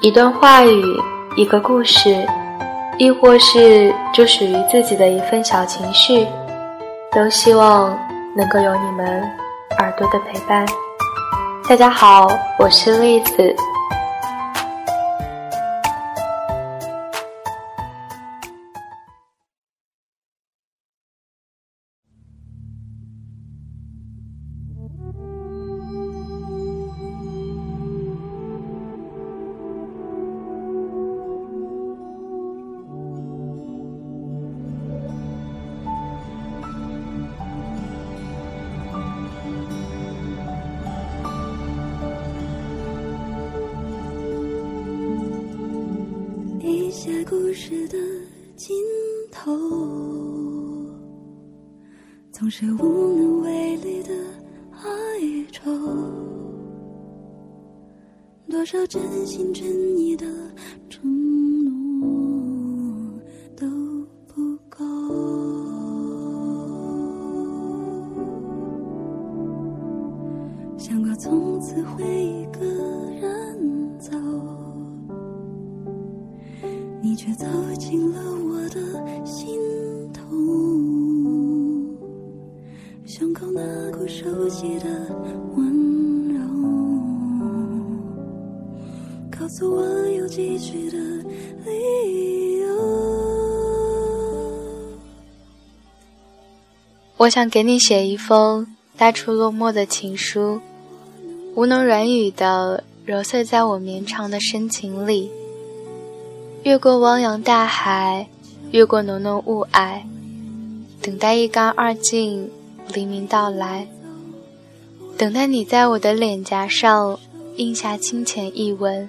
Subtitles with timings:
[0.00, 0.96] 一段话语，
[1.34, 2.24] 一个故事，
[2.98, 6.24] 亦或是就属于自己的一份小情绪，
[7.10, 7.98] 都希望
[8.36, 9.20] 能够有你们
[9.80, 10.64] 耳朵的陪伴。
[11.68, 12.28] 大家好，
[12.60, 13.56] 我是栗子。
[49.38, 49.56] 头，
[52.32, 54.12] 总是无能为力的
[54.72, 54.82] 哀
[55.52, 55.70] 愁。
[58.50, 60.26] 多少真心真意的
[77.00, 77.46] 你却走
[77.78, 78.80] 进了我的
[79.24, 79.56] 心
[80.12, 80.20] 头，
[83.06, 84.86] 胸口那股熟悉的
[85.54, 86.40] 温柔，
[89.30, 90.98] 告诉我有继续的
[91.64, 92.68] 理由。
[97.16, 100.60] 我想给你写一封大出落寞的情书，
[101.54, 105.30] 无能软语的揉碎在我绵长的深情里。
[106.68, 108.28] 越过汪洋大海，
[108.72, 110.02] 越过浓浓雾霭，
[111.00, 112.50] 等待一干二净，
[112.92, 113.88] 黎明到来。
[115.16, 117.18] 等待你在我的脸颊上
[117.56, 119.08] 印下清浅一吻。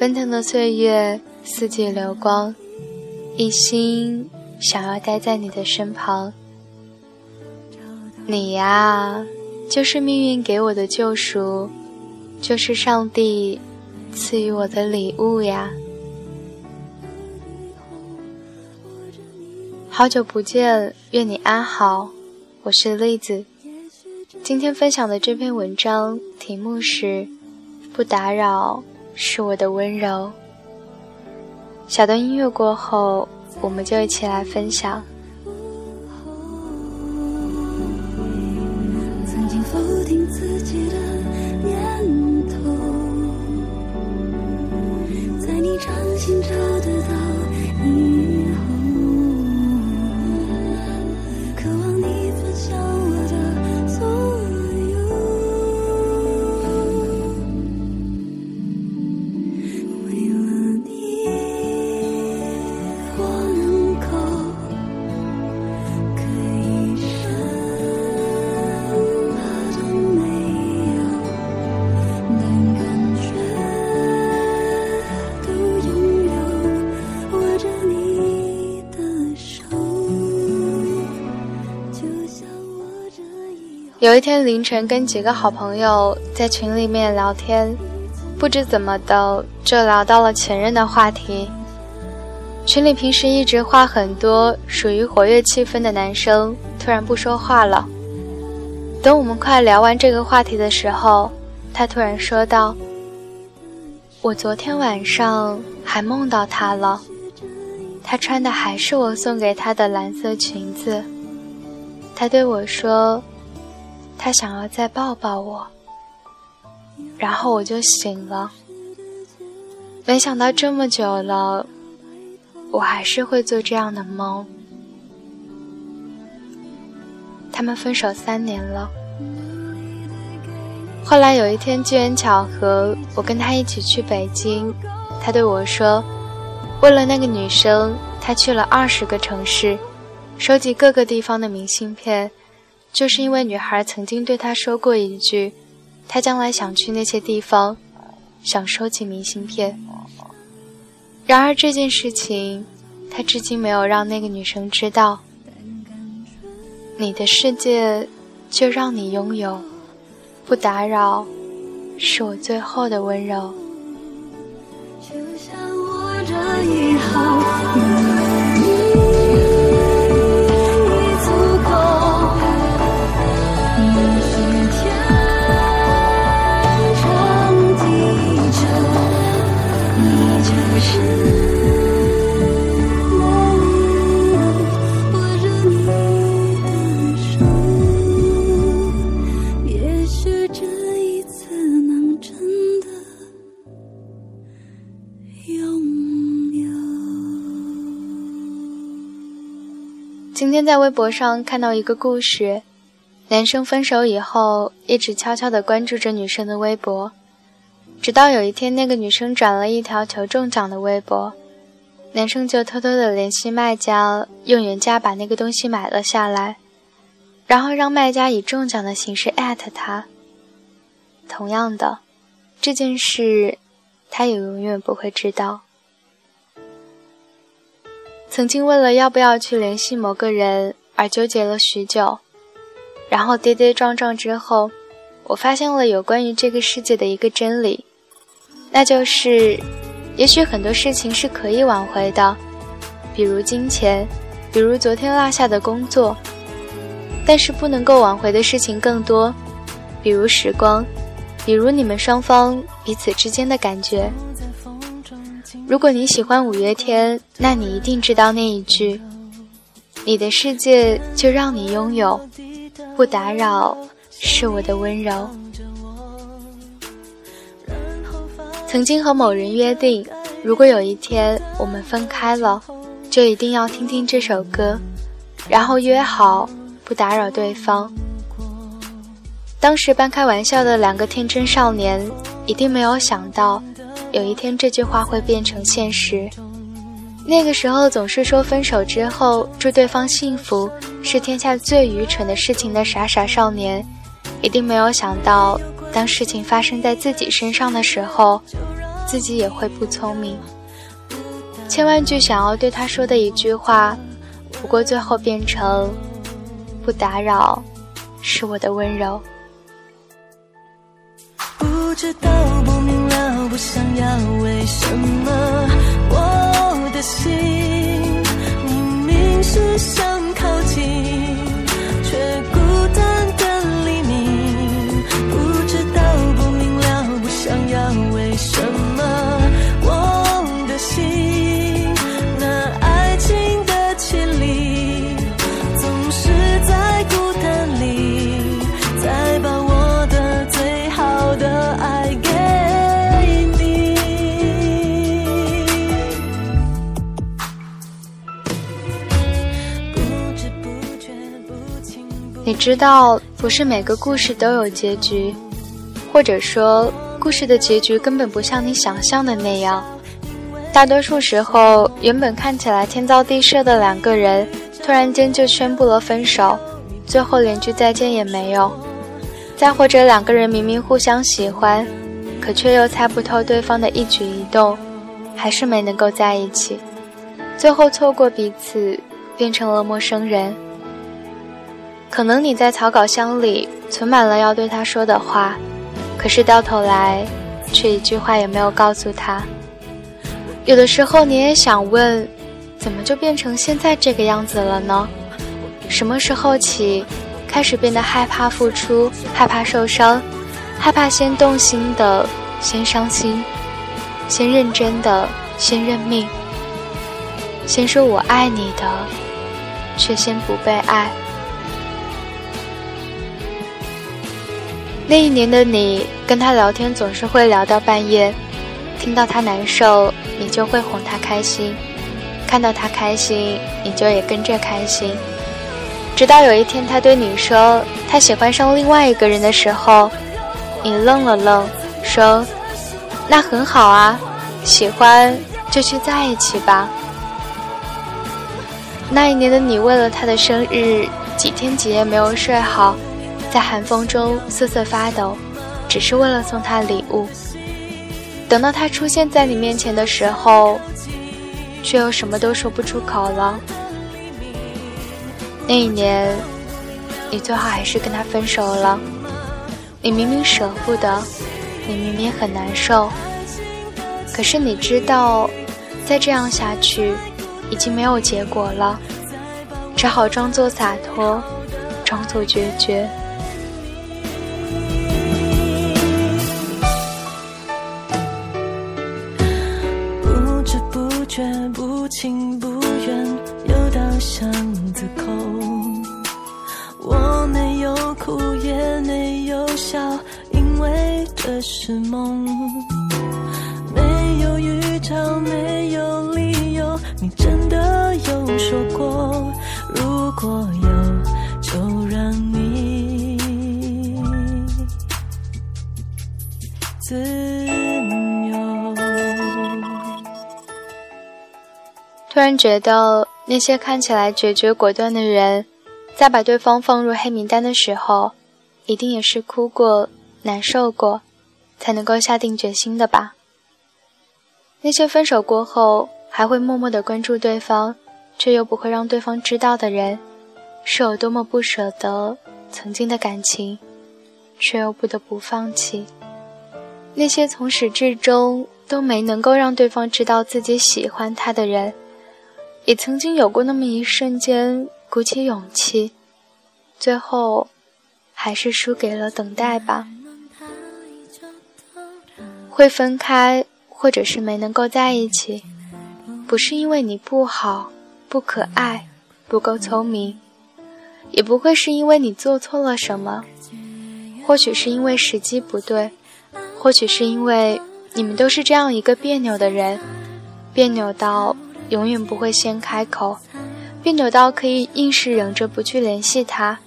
[0.00, 2.54] 奔腾的岁月，四季流光，
[3.36, 6.32] 一心想要待在你的身旁。
[8.24, 9.26] 你呀，
[9.68, 11.68] 就是命运给我的救赎，
[12.40, 13.60] 就是上帝。
[14.14, 15.70] 赐予我的礼物呀！
[19.94, 22.08] 好久不见，愿你安好。
[22.62, 23.44] 我是栗子，
[24.42, 27.06] 今天分享的这篇文章题目是
[27.92, 28.82] 《不打扰
[29.14, 30.08] 是我的温柔》。
[31.88, 33.28] 小段音乐过后，
[33.60, 35.02] 我们就一起来分享。
[39.26, 40.96] 曾经否定自己的
[41.62, 42.54] 念头，
[45.38, 46.48] 在你掌心找
[46.80, 47.12] 得到
[84.02, 87.72] 有一天凌晨，跟几个好朋友在群里面聊天，
[88.36, 91.48] 不知怎么的就聊到了前任的话题。
[92.66, 97.88] 群里平时一直话很多、属于活跃气氛的男生突然不说话了。
[99.04, 101.30] 等我们快聊完这个话题的时候，
[101.72, 102.74] 他突然说道
[104.20, 107.00] ：“我昨天晚上还梦到他了，
[108.02, 111.00] 他穿的还是我送给他的蓝色裙子。
[112.16, 113.22] 他对我说。”
[114.18, 115.66] 他想要再抱抱我，
[117.18, 118.50] 然后我就醒了。
[120.04, 121.66] 没想到这么久了，
[122.70, 124.46] 我还是会做这样的梦。
[127.52, 128.88] 他们分手三年了，
[131.04, 134.74] 后来有一天机缘巧合，我跟他一起去北京。
[135.20, 136.02] 他对我说，
[136.80, 139.78] 为了那个女生，他去了二十个城市，
[140.38, 142.30] 收集各个地方的明信片。
[142.92, 145.52] 就是因为女孩曾经对他说过一句，
[146.06, 147.76] 他将来想去那些地方，
[148.42, 149.78] 想收集明信片。
[151.26, 152.66] 然而这件事情，
[153.10, 155.20] 他至今没有让那个女生知道。
[156.98, 158.06] 你的世界，
[158.50, 159.60] 就让你拥有，
[160.44, 161.26] 不打扰，
[161.98, 163.54] 是我最后的温柔。
[165.00, 166.34] 就像我这
[166.64, 167.31] 一行。
[200.42, 202.62] 今天在微博上看到一个故事，
[203.28, 207.12] 男生分手以后一直悄悄地关注着女生的微博，
[208.00, 211.32] 直到有一天那个女生转了一条求中奖的微博，
[212.14, 216.56] 男生就偷偷的联系卖家，用原价把那个东西买了下来，
[217.46, 220.06] 然后让卖家以中奖的形式艾特他。
[221.28, 222.00] 同样的，
[222.60, 223.58] 这件事
[224.10, 225.60] 他也永远不会知道。
[228.34, 232.18] 曾经为了要不要去联系某个人而纠结了许久，
[233.10, 234.70] 然后跌跌撞撞之后，
[235.24, 237.84] 我发现了有关于这个世界的一个真理，
[238.70, 239.60] 那就是，
[240.16, 242.34] 也许很多事情是可以挽回的，
[243.14, 244.08] 比如金钱，
[244.50, 246.16] 比如昨天落下的工作，
[247.26, 249.30] 但是不能够挽回的事情更多，
[250.02, 250.82] 比如时光，
[251.44, 254.10] 比如你们双方彼此之间的感觉。
[255.66, 259.00] 如果你喜欢五月天，那你一定知道那一句
[260.04, 262.20] ：“你的世界就让你拥有，
[262.96, 263.76] 不打扰
[264.10, 265.28] 是我的温柔。”
[268.66, 270.06] 曾经和某人约定，
[270.42, 272.62] 如果有一天我们分开了，
[273.10, 274.78] 就一定要听听这首歌，
[275.48, 276.48] 然后约好
[276.84, 277.90] 不打扰对方。
[279.60, 282.04] 当时半开玩笑的两个天真少年，
[282.46, 283.62] 一定没有想到。
[284.12, 286.28] 有一天，这句话会变成现实。
[287.26, 290.70] 那个时候，总是说分手之后祝对方幸福
[291.02, 293.84] 是天下最愚蠢的事情的傻傻少年，
[294.42, 295.58] 一定没有想到，
[295.92, 298.40] 当事情发生在自己身上的时候，
[299.06, 300.36] 自己也会不聪明。
[301.68, 303.96] 千万句想要对他说的一句话，
[304.60, 305.90] 不过最后变成
[306.84, 307.62] “不打扰，
[308.20, 309.18] 是我的温柔”。
[312.02, 312.28] 不知道，
[312.64, 314.04] 不明了，不想要，
[314.42, 315.68] 为什么。
[316.10, 317.30] 我的心
[318.66, 318.74] 明
[319.06, 320.04] 明是想
[320.34, 320.82] 靠近，
[322.02, 322.58] 却孤
[322.92, 323.31] 单
[352.44, 355.32] 你知道，不是每个故事都有结局，
[356.12, 359.82] 或者说，故事的结局根本不像你想象的那样。
[360.72, 364.46] 大多数时候，原本看起来天造地设的两个人，
[364.82, 366.58] 突然间就宣布了分手，
[367.06, 368.72] 最后连句再见也没有。
[369.56, 371.86] 再或者，两个人明明互相喜欢，
[372.40, 374.76] 可却又猜不透对方的一举一动，
[375.36, 376.76] 还是没能够在一起，
[377.56, 378.98] 最后错过彼此，
[379.36, 380.52] 变成了陌生人。
[382.12, 385.56] 可能你在草稿箱里存满了要对他说的话，
[386.18, 387.26] 可是到头来，
[387.72, 389.42] 却一句话也没有告诉他。
[390.66, 392.28] 有的时候你也想问，
[392.78, 395.08] 怎么就变成现在这个样子了呢？
[395.88, 397.02] 什么时候起，
[397.48, 400.20] 开始变得害怕付出，害怕受伤，
[400.78, 402.28] 害怕先动心的
[402.60, 403.42] 先伤心，
[404.28, 405.26] 先认真的
[405.56, 406.28] 先认命，
[407.66, 408.86] 先说我爱你的，
[409.96, 411.10] 却先不被爱。
[415.08, 418.32] 那一年的你跟他聊天总是会聊到半夜，
[418.98, 421.74] 听到他难受，你就会哄他开心；
[422.46, 425.12] 看到他开心，你就也跟着开心。
[426.14, 430.10] 直到有一天他对你说他喜欢上另外一个人的时候，
[430.82, 431.66] 你愣了愣，
[432.02, 432.46] 说
[433.28, 434.18] ：“那很好啊，
[434.62, 435.36] 喜欢
[435.70, 436.88] 就去在一起吧。”
[439.10, 441.06] 那一年的你为了他的生日，
[441.36, 442.94] 几天几夜没有睡好。
[443.52, 445.36] 在寒风中瑟瑟发抖，
[445.88, 447.28] 只是为了送他礼物。
[448.48, 450.80] 等到他出现在你面前的时候，
[451.82, 453.60] 却又什么都说不出口了。
[455.68, 456.34] 那一年，
[457.30, 458.98] 你最后还是跟他分手了。
[460.00, 461.22] 你明明舍不得，
[461.86, 463.10] 你明明很难受，
[464.34, 465.48] 可是你知道，
[466.06, 467.12] 再这样下去，
[467.70, 468.98] 已经没有结果了，
[469.94, 471.42] 只好装作洒脱，
[472.04, 473.08] 装作决绝。
[484.22, 484.50] 巷
[484.94, 485.24] 子口，
[487.00, 489.98] 我没有哭也没有笑，
[490.52, 492.46] 因为这是梦。
[493.92, 494.00] 没
[494.42, 499.52] 有预兆，没有理由，你真的有说过，
[499.96, 500.88] 如果有，
[501.60, 503.36] 就让你
[507.00, 508.94] 自由。
[512.30, 515.66] 突然觉得，那些看起来决绝果断的人，
[516.16, 518.32] 在把对方放入黑名单的时候，
[518.86, 520.08] 一定也是哭过、
[520.42, 521.22] 难受过，
[521.78, 523.34] 才能够下定决心的吧。
[524.82, 527.94] 那些分手过后还会默默的关注对方，
[528.38, 530.18] 却又不会让对方知道的人，
[530.84, 532.36] 是有多么不舍得
[532.70, 533.78] 曾经的感情，
[534.58, 536.06] 却又不得不放弃。
[537.14, 541.92] 那些从始至终都没能够让对方知道自己喜欢他的人，
[542.84, 546.12] 也曾经有过那么一瞬间鼓起勇气，
[546.98, 547.68] 最后
[548.32, 550.06] 还是输给了等待吧。
[552.68, 553.64] 会分开。
[553.94, 555.62] 或者是没能够在一起，
[556.48, 557.92] 不是因为你不好、
[558.28, 559.06] 不可爱、
[559.46, 560.40] 不够聪明，
[561.30, 563.44] 也不会是因为你做错了什么，
[564.44, 566.10] 或许是因为时机不对，
[566.76, 567.80] 或许是因为
[568.14, 570.00] 你们都是这样一个别扭的人，
[570.74, 571.56] 别扭到
[571.92, 573.36] 永远不会先开口，
[574.02, 576.78] 别扭到可以硬是忍着不去联系他，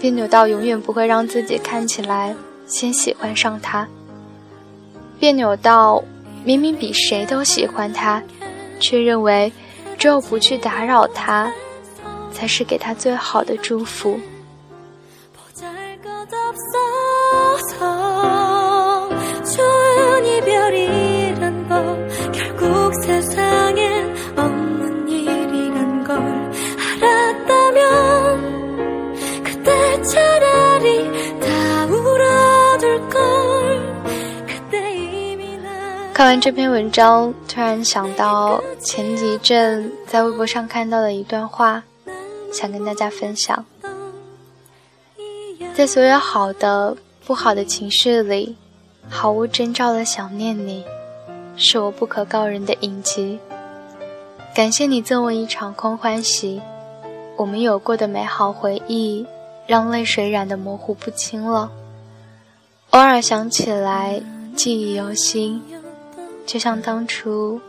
[0.00, 2.34] 别扭到永远不会让自己看起来
[2.66, 3.86] 先喜欢上他，
[5.20, 6.02] 别扭到。
[6.42, 8.22] 明明比谁都喜欢他，
[8.80, 9.52] 却认为
[9.98, 11.52] 只有不去打扰他，
[12.32, 14.18] 才是给他最好的祝福。
[36.20, 41.82] 看完这篇文章，突然想到前一阵在微博上看到的一段话，
[42.52, 43.64] 想跟大家分享。
[45.74, 48.54] 在所有好的、不好的情绪里，
[49.08, 50.84] 毫无征兆的想念你，
[51.56, 53.38] 是我不可告人的印记。
[54.54, 56.60] 感谢你赠我一场空欢喜，
[57.38, 59.24] 我们有过的美好回忆，
[59.66, 61.72] 让泪水染得模糊不清了。
[62.90, 64.20] 偶尔想起来，
[64.54, 65.62] 记忆犹新。
[66.46, 67.60] 就像当初，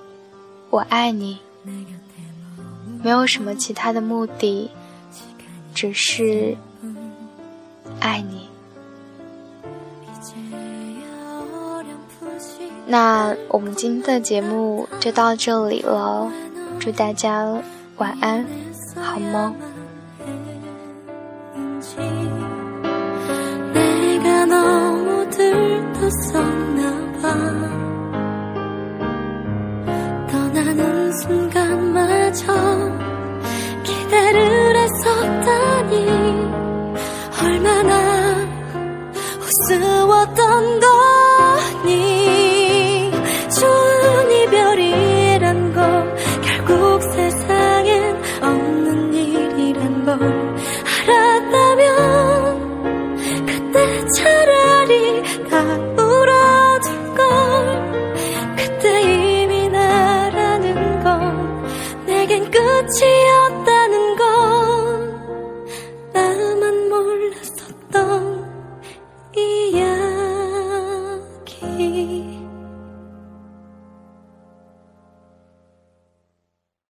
[0.69, 1.39] 我爱你，
[3.03, 4.69] 没有什么其他的目的，
[5.73, 6.57] 只是
[7.99, 8.47] 爱你。
[12.87, 16.29] 那我们今天的节目就到这里了，
[16.79, 17.45] 祝大家
[17.97, 18.45] 晚安，
[18.95, 19.55] 好梦。
[51.07, 51.70] 알았다.